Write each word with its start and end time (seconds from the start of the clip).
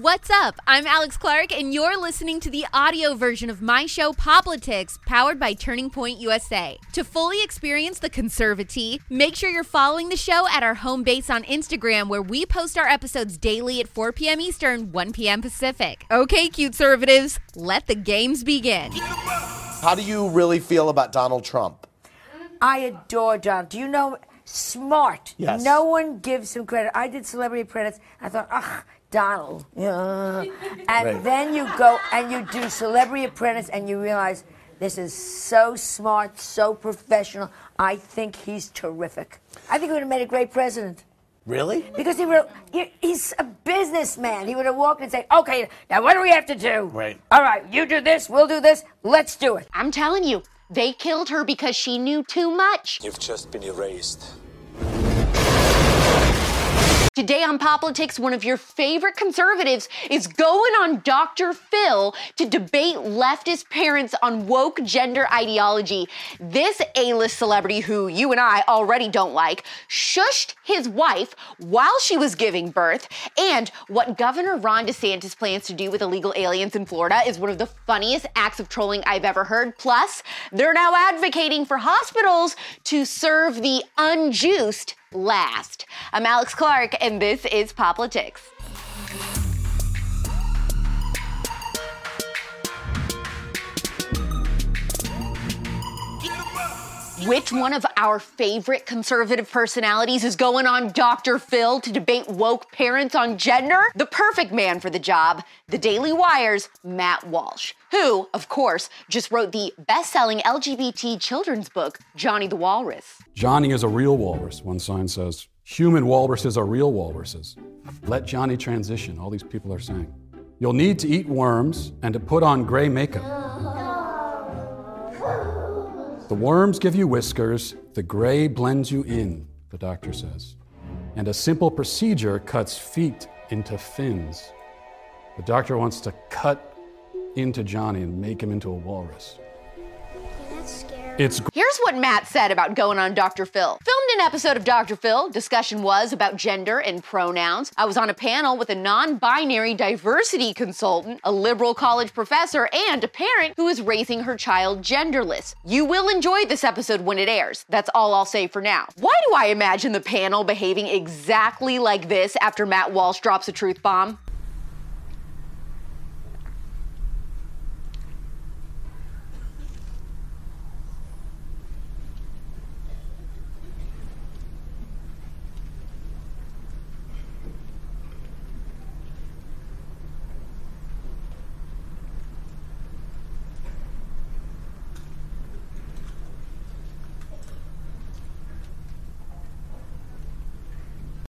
What's 0.00 0.30
up? 0.30 0.58
I'm 0.66 0.86
Alex 0.86 1.18
Clark, 1.18 1.52
and 1.52 1.74
you're 1.74 2.00
listening 2.00 2.40
to 2.40 2.48
the 2.48 2.64
audio 2.72 3.12
version 3.12 3.50
of 3.50 3.60
my 3.60 3.84
show, 3.84 4.14
POPlitics, 4.14 4.98
powered 5.04 5.38
by 5.38 5.52
Turning 5.52 5.90
Point 5.90 6.18
USA. 6.18 6.78
To 6.94 7.04
fully 7.04 7.42
experience 7.42 7.98
the 7.98 8.08
conservative, 8.08 9.04
make 9.10 9.36
sure 9.36 9.50
you're 9.50 9.62
following 9.62 10.08
the 10.08 10.16
show 10.16 10.48
at 10.48 10.62
our 10.62 10.72
home 10.72 11.02
base 11.02 11.28
on 11.28 11.42
Instagram, 11.42 12.08
where 12.08 12.22
we 12.22 12.46
post 12.46 12.78
our 12.78 12.88
episodes 12.88 13.36
daily 13.36 13.78
at 13.78 13.88
4 13.88 14.12
p.m. 14.12 14.40
Eastern, 14.40 14.90
1 14.90 15.12
p.m. 15.12 15.42
Pacific. 15.42 16.06
Okay, 16.10 16.48
cute 16.48 16.72
conservatives, 16.72 17.38
let 17.54 17.86
the 17.86 17.94
games 17.94 18.42
begin. 18.42 18.92
How 18.92 19.94
do 19.94 20.02
you 20.02 20.30
really 20.30 20.60
feel 20.60 20.88
about 20.88 21.12
Donald 21.12 21.44
Trump? 21.44 21.86
I 22.62 22.78
adore 22.78 23.36
Donald. 23.36 23.68
Do 23.68 23.78
you 23.78 23.86
know? 23.86 24.16
Smart. 24.52 25.34
Yes. 25.38 25.62
No 25.62 25.84
one 25.84 26.18
gives 26.18 26.56
him 26.56 26.66
credit. 26.66 26.90
I 26.94 27.06
did 27.08 27.24
Celebrity 27.24 27.62
Apprentice. 27.62 28.00
I 28.20 28.28
thought, 28.28 28.48
ugh, 28.50 28.82
Donald. 29.10 29.64
Yeah. 29.76 30.44
And 30.88 31.06
Right. 31.06 31.22
then 31.22 31.54
you 31.54 31.68
go 31.78 31.98
and 32.12 32.32
you 32.32 32.44
do 32.50 32.68
Celebrity 32.68 33.24
Apprentice 33.26 33.68
and 33.68 33.88
you 33.88 34.00
realize 34.02 34.42
this 34.80 34.98
is 34.98 35.14
so 35.14 35.76
smart, 35.76 36.38
so 36.40 36.74
professional. 36.74 37.48
I 37.78 37.94
think 37.96 38.34
he's 38.34 38.70
terrific. 38.70 39.40
I 39.70 39.78
think 39.78 39.90
he 39.90 39.92
would 39.92 40.02
have 40.02 40.08
made 40.08 40.22
a 40.22 40.26
great 40.26 40.50
president. 40.50 41.04
Really? 41.46 41.88
Because 41.96 42.18
he 42.18 42.26
would 42.26 42.34
have, 42.36 42.50
he- 42.72 42.92
he's 43.00 43.32
a 43.38 43.44
businessman. 43.44 44.48
He 44.48 44.56
would 44.56 44.66
have 44.66 44.76
walked 44.76 45.00
and 45.00 45.10
say, 45.12 45.26
okay, 45.32 45.68
now 45.88 46.02
what 46.02 46.14
do 46.14 46.22
we 46.22 46.30
have 46.30 46.46
to 46.46 46.54
do? 46.54 46.90
Right. 46.92 47.20
All 47.30 47.40
right, 47.42 47.62
you 47.72 47.86
do 47.86 48.00
this, 48.00 48.28
we'll 48.28 48.46
do 48.48 48.60
this, 48.60 48.84
let's 49.04 49.36
do 49.36 49.56
it. 49.56 49.68
I'm 49.72 49.90
telling 49.90 50.24
you, 50.24 50.42
they 50.70 50.92
killed 50.92 51.28
her 51.30 51.44
because 51.44 51.74
she 51.76 51.98
knew 51.98 52.22
too 52.22 52.50
much. 52.50 53.00
You've 53.02 53.18
just 53.18 53.50
been 53.50 53.64
erased. 53.64 54.24
Today 57.16 57.42
on 57.42 57.58
POPlitics, 57.58 58.20
one 58.20 58.32
of 58.32 58.44
your 58.44 58.56
favorite 58.56 59.16
conservatives 59.16 59.88
is 60.08 60.28
going 60.28 60.72
on 60.80 61.00
Dr. 61.00 61.52
Phil 61.52 62.14
to 62.36 62.46
debate 62.46 62.94
leftist 62.94 63.68
parents 63.68 64.14
on 64.22 64.46
woke 64.46 64.80
gender 64.84 65.26
ideology. 65.32 66.06
This 66.38 66.80
A 66.94 67.14
list 67.14 67.36
celebrity, 67.36 67.80
who 67.80 68.06
you 68.06 68.30
and 68.30 68.40
I 68.40 68.62
already 68.68 69.08
don't 69.08 69.34
like, 69.34 69.64
shushed 69.88 70.54
his 70.62 70.88
wife 70.88 71.34
while 71.58 71.98
she 72.00 72.16
was 72.16 72.36
giving 72.36 72.70
birth. 72.70 73.08
And 73.36 73.70
what 73.88 74.16
Governor 74.16 74.56
Ron 74.58 74.86
DeSantis 74.86 75.36
plans 75.36 75.66
to 75.66 75.74
do 75.74 75.90
with 75.90 76.02
illegal 76.02 76.32
aliens 76.36 76.76
in 76.76 76.86
Florida 76.86 77.22
is 77.26 77.40
one 77.40 77.50
of 77.50 77.58
the 77.58 77.66
funniest 77.66 78.26
acts 78.36 78.60
of 78.60 78.68
trolling 78.68 79.02
I've 79.04 79.24
ever 79.24 79.42
heard. 79.42 79.76
Plus, 79.78 80.22
they're 80.52 80.72
now 80.72 80.94
advocating 80.94 81.64
for 81.64 81.78
hospitals 81.78 82.54
to 82.84 83.04
serve 83.04 83.62
the 83.62 83.82
unjuiced 83.98 84.94
last. 85.12 85.86
I'm 86.12 86.26
Alex 86.26 86.56
Clark, 86.56 86.96
and 87.00 87.22
this 87.22 87.44
is 87.44 87.72
POPlitics. 87.72 88.40
Which 97.28 97.52
one 97.52 97.72
of 97.72 97.86
our 97.96 98.18
favorite 98.18 98.86
conservative 98.86 99.48
personalities 99.48 100.24
is 100.24 100.34
going 100.34 100.66
on 100.66 100.90
Dr. 100.90 101.38
Phil 101.38 101.80
to 101.80 101.92
debate 101.92 102.26
woke 102.28 102.72
parents 102.72 103.14
on 103.14 103.38
gender? 103.38 103.78
The 103.94 104.06
perfect 104.06 104.52
man 104.52 104.80
for 104.80 104.90
the 104.90 104.98
job, 104.98 105.44
the 105.68 105.78
Daily 105.78 106.12
Wire's 106.12 106.68
Matt 106.82 107.24
Walsh, 107.28 107.74
who, 107.92 108.28
of 108.34 108.48
course, 108.48 108.90
just 109.08 109.30
wrote 109.30 109.52
the 109.52 109.72
best 109.78 110.12
selling 110.12 110.40
LGBT 110.40 111.20
children's 111.20 111.68
book, 111.68 112.00
Johnny 112.16 112.48
the 112.48 112.56
Walrus. 112.56 113.18
Johnny 113.34 113.70
is 113.70 113.84
a 113.84 113.88
real 113.88 114.16
walrus, 114.16 114.62
one 114.62 114.80
sign 114.80 115.06
says. 115.06 115.46
Human 115.70 116.06
walruses 116.06 116.58
are 116.58 116.66
real 116.66 116.92
walruses. 116.92 117.56
Let 118.02 118.26
Johnny 118.26 118.56
transition, 118.56 119.20
all 119.20 119.30
these 119.30 119.44
people 119.44 119.72
are 119.72 119.78
saying. 119.78 120.12
You'll 120.58 120.72
need 120.72 120.98
to 120.98 121.08
eat 121.08 121.28
worms 121.28 121.92
and 122.02 122.12
to 122.12 122.18
put 122.18 122.42
on 122.42 122.64
gray 122.64 122.88
makeup. 122.88 123.22
The 126.28 126.34
worms 126.34 126.80
give 126.80 126.96
you 126.96 127.06
whiskers, 127.06 127.76
the 127.94 128.02
gray 128.02 128.48
blends 128.48 128.90
you 128.90 129.04
in, 129.04 129.46
the 129.70 129.78
doctor 129.78 130.12
says. 130.12 130.56
And 131.14 131.28
a 131.28 131.34
simple 131.34 131.70
procedure 131.70 132.40
cuts 132.40 132.76
feet 132.76 133.28
into 133.50 133.78
fins. 133.78 134.52
The 135.36 135.44
doctor 135.44 135.78
wants 135.78 136.00
to 136.00 136.12
cut 136.30 136.76
into 137.36 137.62
Johnny 137.62 138.02
and 138.02 138.20
make 138.20 138.42
him 138.42 138.50
into 138.50 138.70
a 138.70 138.74
walrus. 138.74 139.38
It's 141.18 141.42
Here's 141.52 141.78
what 141.82 141.96
Matt 141.96 142.26
said 142.26 142.50
about 142.50 142.74
going 142.74 142.98
on 142.98 143.12
Dr. 143.12 143.44
Phil. 143.44 143.78
Filmed 143.84 144.10
an 144.14 144.20
episode 144.20 144.56
of 144.56 144.64
Dr. 144.64 144.96
Phil. 144.96 145.28
Discussion 145.28 145.82
was 145.82 146.12
about 146.12 146.36
gender 146.36 146.78
and 146.78 147.02
pronouns. 147.04 147.72
I 147.76 147.84
was 147.84 147.98
on 147.98 148.08
a 148.08 148.14
panel 148.14 148.56
with 148.56 148.70
a 148.70 148.74
non 148.74 149.16
binary 149.16 149.74
diversity 149.74 150.54
consultant, 150.54 151.20
a 151.22 151.30
liberal 151.30 151.74
college 151.74 152.14
professor, 152.14 152.70
and 152.72 153.04
a 153.04 153.08
parent 153.08 153.54
who 153.56 153.68
is 153.68 153.82
raising 153.82 154.20
her 154.20 154.36
child 154.36 154.80
genderless. 154.80 155.54
You 155.64 155.84
will 155.84 156.08
enjoy 156.08 156.46
this 156.46 156.64
episode 156.64 157.02
when 157.02 157.18
it 157.18 157.28
airs. 157.28 157.66
That's 157.68 157.90
all 157.94 158.14
I'll 158.14 158.24
say 158.24 158.46
for 158.46 158.62
now. 158.62 158.86
Why 158.98 159.12
do 159.28 159.34
I 159.34 159.46
imagine 159.46 159.92
the 159.92 160.00
panel 160.00 160.44
behaving 160.44 160.86
exactly 160.86 161.78
like 161.78 162.08
this 162.08 162.36
after 162.40 162.64
Matt 162.64 162.92
Walsh 162.92 163.20
drops 163.20 163.48
a 163.48 163.52
truth 163.52 163.82
bomb? 163.82 164.18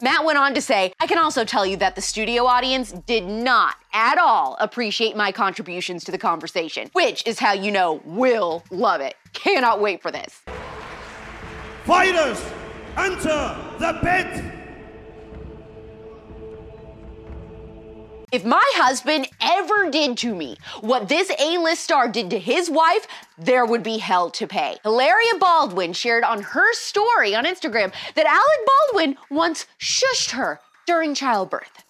Matt 0.02 0.24
went 0.24 0.38
on 0.38 0.54
to 0.54 0.62
say, 0.62 0.94
I 1.02 1.08
can 1.08 1.18
also 1.18 1.44
tell 1.44 1.66
you 1.66 1.76
that 1.78 1.96
the 1.96 2.02
studio 2.02 2.46
audience 2.46 2.94
did 2.94 3.26
not 3.26 3.76
at 3.92 4.18
all 4.18 4.56
appreciate 4.62 5.18
my 5.18 5.34
contributions 5.34 6.06
to 6.06 6.12
the 6.14 6.18
conversation, 6.18 6.90
which 6.94 7.22
is 7.28 7.40
how 7.40 7.52
you 7.52 7.70
know 7.70 8.02
we'll 8.06 8.64
love 8.72 9.02
it. 9.02 9.16
Cannot 9.34 9.82
wait 9.82 10.02
for 10.02 10.09
this. 10.09 10.42
Fighters, 11.84 12.42
enter 12.96 13.58
the 13.78 14.00
pit! 14.02 14.59
If 18.31 18.45
my 18.45 18.63
husband 18.75 19.28
ever 19.41 19.90
did 19.90 20.16
to 20.19 20.35
me 20.35 20.57
what 20.81 21.09
this 21.09 21.31
A-list 21.40 21.84
star 21.84 22.07
did 22.07 22.29
to 22.29 22.38
his 22.38 22.69
wife, 22.69 23.07
there 23.40 23.66
would 23.66 23.81
be 23.81 23.97
hell 23.97 24.29
to 24.31 24.45
pay. 24.45 24.78
Hilaria 24.84 25.40
Baldwin 25.40 25.94
shared 25.94 26.23
on 26.23 26.44
her 26.44 26.73
story 26.73 27.34
on 27.34 27.45
Instagram 27.45 27.91
that 28.13 28.28
Alec 28.28 28.67
Baldwin 28.67 29.17
once 29.31 29.66
shushed 29.79 30.31
her 30.31 30.59
during 30.85 31.16
childbirth. 31.16 31.84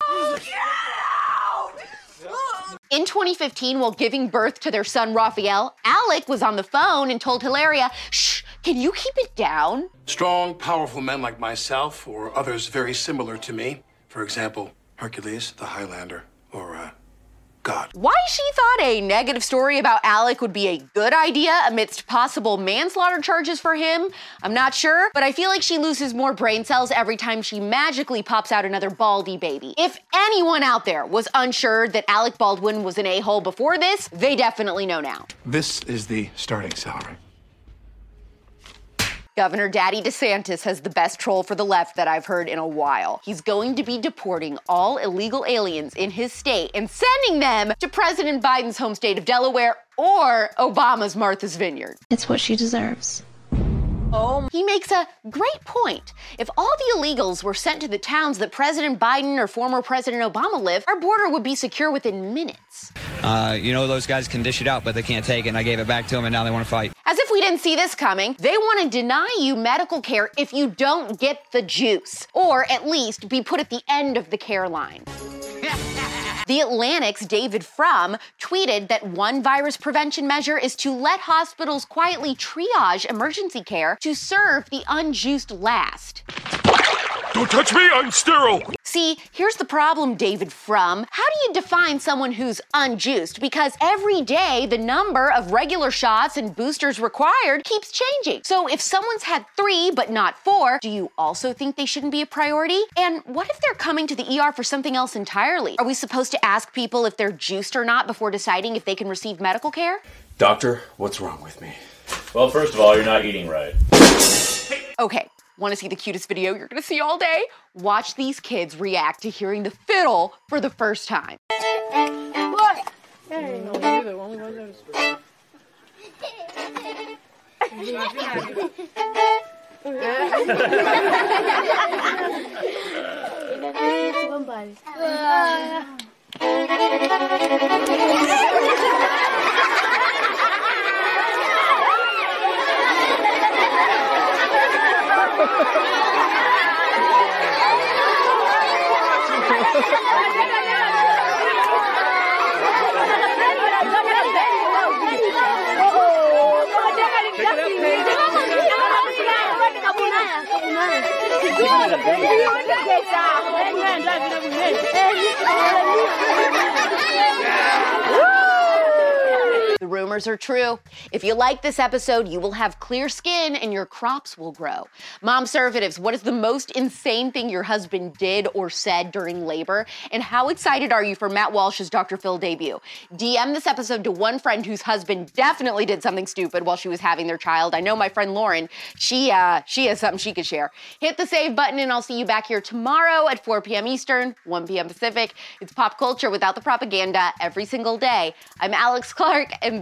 In 2.90 3.06
2015, 3.06 3.82
while 3.82 3.92
giving 3.92 4.30
birth 4.30 4.62
to 4.62 4.72
their 4.72 4.86
son 4.86 5.14
Raphael, 5.14 5.76
Alec 5.84 6.30
was 6.30 6.42
on 6.42 6.56
the 6.56 6.64
phone 6.64 7.12
and 7.12 7.20
told 7.20 7.44
Hilaria, 7.44 7.92
Shh, 8.12 8.44
can 8.64 8.78
you 8.78 8.94
keep 8.94 9.14
it 9.18 9.36
down? 9.36 9.90
Strong, 10.06 10.56
powerful 10.56 11.02
men 11.02 11.22
like 11.22 11.38
myself, 11.38 12.08
or 12.08 12.36
others 12.38 12.68
very 12.68 12.94
similar 12.94 13.38
to 13.38 13.52
me, 13.52 13.84
for 14.08 14.24
example, 14.24 14.72
Hercules, 14.96 15.54
the 15.54 15.66
Highlander, 15.66 16.24
or 16.52 16.76
uh, 16.76 16.92
God. 17.64 17.92
Why 17.94 18.16
she 18.28 18.44
thought 18.54 18.88
a 18.88 19.02
negative 19.02 19.44
story 19.44 19.80
about 19.80 20.00
Alec 20.04 20.42
would 20.42 20.54
be 20.54 20.68
a 20.68 20.78
good 20.94 21.14
idea 21.14 21.52
amidst 21.68 22.08
possible 22.08 22.58
manslaughter 22.58 23.20
charges 23.22 23.60
for 23.60 23.76
him, 23.76 24.10
I'm 24.42 24.54
not 24.54 24.74
sure, 24.74 25.10
but 25.14 25.24
I 25.24 25.32
feel 25.32 25.50
like 25.50 25.62
she 25.62 25.78
loses 25.78 26.14
more 26.14 26.34
brain 26.34 26.64
cells 26.64 26.92
every 26.92 27.18
time 27.18 27.42
she 27.42 27.60
magically 27.60 28.24
pops 28.24 28.52
out 28.52 28.66
another 28.66 28.90
baldy 28.90 29.38
baby. 29.38 29.74
If 29.78 30.00
anyone 30.16 30.64
out 30.64 30.86
there 30.86 31.06
was 31.06 31.28
unsure 31.34 31.88
that 31.90 32.06
Alec 32.08 32.38
Baldwin 32.38 32.84
was 32.84 32.98
an 32.98 33.06
a 33.06 33.20
hole 33.20 33.42
before 33.42 33.78
this, 33.78 34.08
they 34.08 34.36
definitely 34.36 34.86
know 34.86 35.02
now. 35.02 35.26
This 35.46 35.84
is 35.84 36.08
the 36.08 36.30
starting 36.36 36.74
salary. 36.74 37.18
Governor 39.40 39.70
Daddy 39.70 40.02
DeSantis 40.02 40.64
has 40.64 40.82
the 40.82 40.90
best 40.90 41.18
troll 41.18 41.44
for 41.44 41.56
the 41.56 41.64
left 41.64 41.96
that 41.96 42.10
I've 42.10 42.26
heard 42.26 42.50
in 42.50 42.60
a 42.60 42.68
while. 42.68 43.22
He's 43.24 43.40
going 43.40 43.76
to 43.76 43.84
be 43.84 43.98
deporting 43.98 44.58
all 44.68 44.98
illegal 44.98 45.46
aliens 45.48 45.94
in 45.96 46.12
his 46.12 46.34
state 46.34 46.72
and 46.74 46.90
sending 46.90 47.40
them 47.40 47.72
to 47.80 47.88
President 47.88 48.44
Biden's 48.44 48.78
home 48.78 48.96
state 48.96 49.18
of 49.18 49.24
Delaware 49.24 49.78
or 49.98 50.50
Obama's 50.58 51.16
Martha's 51.16 51.56
Vineyard. 51.56 51.96
It's 52.10 52.28
what 52.28 52.42
she 52.42 52.58
deserves. 52.58 53.24
He 54.52 54.64
makes 54.64 54.92
a 54.92 55.08
great 55.30 55.64
point. 55.66 56.14
If 56.38 56.50
all 56.58 56.72
the 56.78 56.98
illegals 56.98 57.44
were 57.44 57.54
sent 57.54 57.82
to 57.82 57.88
the 57.88 57.98
towns 57.98 58.40
that 58.40 58.52
President 58.52 59.00
Biden 59.00 59.38
or 59.38 59.48
former 59.48 59.82
President 59.82 60.22
Obama 60.24 60.62
live, 60.62 60.84
our 60.88 61.00
border 61.00 61.30
would 61.30 61.44
be 61.44 61.56
secure 61.56 61.92
within 61.92 62.34
minutes. 62.34 62.92
Uh, 63.22 63.58
you 63.60 63.74
know, 63.74 63.86
those 63.88 64.08
guys 64.08 64.28
can 64.28 64.42
dish 64.42 64.62
it 64.62 64.68
out, 64.68 64.84
but 64.84 64.96
they 64.96 65.04
can't 65.04 65.26
take 65.26 65.46
it. 65.46 65.50
And 65.50 65.58
I 65.58 65.64
gave 65.64 65.80
it 65.80 65.88
back 65.88 66.08
to 66.08 66.16
them, 66.16 66.26
and 66.26 66.34
now 66.34 66.44
they 66.44 66.52
want 66.52 66.66
to 66.66 66.70
fight. 66.70 66.94
As 67.06 67.20
if 67.20 67.30
we 67.32 67.42
didn't 67.42 67.60
see 67.60 67.76
this 67.76 67.96
coming, 67.96 68.36
they 68.40 68.58
want 68.58 68.84
to 68.84 68.90
deny 68.90 69.30
you 69.40 69.56
medical 69.56 70.02
care 70.02 70.30
if 70.38 70.54
you 70.54 70.70
don't 70.70 71.20
get 71.20 71.44
the 71.52 71.62
juice, 71.62 72.28
or 72.34 72.70
at 72.72 72.88
least 72.88 73.30
be 73.30 73.42
put 73.42 73.60
at 73.60 73.70
the 73.70 73.82
end 73.88 74.18
of 74.18 74.30
the 74.30 74.38
care 74.38 74.68
line. 74.70 75.04
The 76.50 76.62
Atlantic's 76.62 77.28
David 77.28 77.64
Frum 77.64 78.18
tweeted 78.42 78.88
that 78.88 79.06
one 79.06 79.44
virus 79.44 79.78
prevention 79.78 80.26
measure 80.28 80.58
is 80.58 80.76
to 80.78 80.92
let 80.92 81.20
hospitals 81.20 81.86
quietly 81.86 82.34
triage 82.34 83.06
emergency 83.06 83.64
care 83.64 84.00
to 84.02 84.16
serve 84.16 84.68
the 84.72 84.82
unjuiced 84.88 85.52
last. 85.52 86.24
Don't 87.34 87.52
touch 87.52 87.72
me, 87.72 87.88
I'm 87.94 88.10
sterile. 88.10 88.64
See, 88.90 89.18
here's 89.32 89.54
the 89.54 89.66
problem, 89.66 90.16
David 90.16 90.52
Frum. 90.52 91.06
How 91.12 91.24
do 91.24 91.36
you 91.46 91.54
define 91.54 92.00
someone 92.00 92.32
who's 92.32 92.60
unjuiced? 92.74 93.40
Because 93.40 93.74
every 93.80 94.24
day 94.24 94.66
the 94.66 94.80
number 94.80 95.32
of 95.32 95.52
regular 95.52 95.92
shots 95.92 96.38
and 96.38 96.56
boosters 96.56 97.00
required 97.00 97.66
keeps 97.66 97.92
changing. 97.92 98.42
So 98.46 98.68
if 98.68 98.82
someone's 98.82 99.22
had 99.22 99.46
three 99.56 99.92
but 99.92 100.10
not 100.10 100.40
four, 100.40 100.80
do 100.82 100.90
you 100.90 101.12
also 101.20 101.54
think 101.54 101.76
they 101.76 101.86
shouldn't 101.86 102.12
be 102.12 102.24
a 102.24 102.26
priority? 102.26 102.82
And 102.98 103.22
what 103.26 103.48
if 103.52 103.60
they're 103.62 103.76
coming 103.76 104.08
to 104.08 104.16
the 104.16 104.40
ER 104.40 104.52
for 104.52 104.64
something 104.64 104.96
else 104.96 105.16
entirely? 105.16 105.78
Are 105.78 105.86
we 105.86 105.94
supposed 105.94 106.32
to 106.32 106.44
ask 106.44 106.74
people 106.74 107.06
if 107.06 107.16
they're 107.16 107.32
juiced 107.32 107.76
or 107.76 107.86
not 107.86 108.08
before 108.08 108.32
deciding 108.32 108.76
if 108.76 108.86
they 108.86 108.96
can 108.96 109.08
receive 109.08 109.40
medical 109.40 109.70
care? 109.70 110.00
Doctor, 110.40 110.82
what's 110.98 111.22
wrong 111.22 111.44
with 111.44 111.62
me? 111.62 111.76
Well, 112.34 112.50
first 112.50 112.74
of 112.74 112.80
all, 112.80 112.96
you're 112.96 113.06
not 113.06 113.24
eating 113.24 113.48
right. 113.48 113.76
Okay, 114.98 115.30
want 115.60 115.74
to 115.74 115.76
see 115.76 115.88
the 115.88 115.96
cutest 115.96 116.28
video 116.28 116.56
you're 116.56 116.68
gonna 116.68 116.82
see 116.82 117.00
all 117.00 117.18
day? 117.18 117.46
Watch 117.74 118.16
these 118.16 118.40
kids 118.40 118.80
react 118.80 119.22
to 119.24 119.30
hearing 119.30 119.64
the 119.64 119.72
fiddle 119.72 120.34
for 120.48 120.60
the 120.62 120.70
first 120.70 121.08
time. 121.08 121.38
The 161.60 161.66
rumors 170.10 170.26
are 170.26 170.38
true. 170.38 170.80
If 171.12 171.24
you 171.24 171.36
like 171.36 171.62
this 171.62 171.78
episode, 171.78 172.28
you 172.28 172.40
will 172.40 172.54
have 172.54 172.80
clear 172.80 173.10
skin 173.10 173.56
and 173.56 173.72
your 173.72 173.86
crops 173.86 174.40
will 174.40 174.52
grow. 174.52 174.88
Mom 175.22 175.46
Conservatives, 175.50 176.00
what 176.00 176.14
is 176.14 176.22
the 176.22 176.32
most 176.32 176.70
insane 176.72 177.32
thing 177.32 177.50
your 177.50 177.64
husband 177.64 178.16
did 178.18 178.48
or 178.54 178.70
said 178.70 179.12
during 179.12 179.46
labor? 179.48 179.88
And 180.12 180.22
how 180.22 180.50
excited 180.50 180.92
are 180.92 181.04
you 181.04 181.16
for 181.16 181.28
Matt 181.28 181.54
Walsh's 181.54 181.90
Dr. 181.90 182.18
Phil 182.18 182.38
debut? 182.38 182.80
DM 183.14 183.54
this 183.54 183.66
episode 183.66 184.04
to 184.04 184.12
one 184.12 184.38
friend 184.38 184.66
whose 184.66 184.84
husband 184.84 185.34
definitely 185.34 185.86
did 185.86 186.04
something 186.04 186.28
stupid 186.28 186.66
while 186.66 186.76
she 186.76 186.88
was 186.88 187.00
having 187.00 187.26
their 187.28 187.38
child. 187.38 187.74
I 187.74 187.82
know 187.82 187.96
my 187.96 188.10
friend 188.10 188.36
Lauren, 188.36 188.70
she 188.96 189.32
uh 189.32 189.62
she 189.66 189.88
has 189.88 190.00
something 190.00 190.20
she 190.20 190.34
could 190.34 190.46
share. 190.46 190.72
Hit 191.00 191.18
the 191.18 191.26
save 191.26 191.56
button 191.56 191.80
and 191.80 191.92
I'll 191.92 192.04
see 192.04 192.20
you 192.20 192.26
back 192.26 192.46
here 192.46 192.62
tomorrow 192.62 193.28
at 193.28 193.44
4 193.44 193.62
p.m. 193.62 193.88
Eastern, 193.88 194.36
1 194.46 194.68
p.m. 194.68 194.88
Pacific. 194.88 195.34
It's 195.62 195.74
pop 195.74 195.98
culture 195.98 196.30
without 196.30 196.54
the 196.54 196.62
propaganda 196.62 197.32
every 197.42 197.66
single 197.66 197.98
day. 197.98 198.36
I'm 198.60 198.74
Alex 198.74 199.14
Clark 199.14 199.52
and 199.64 199.82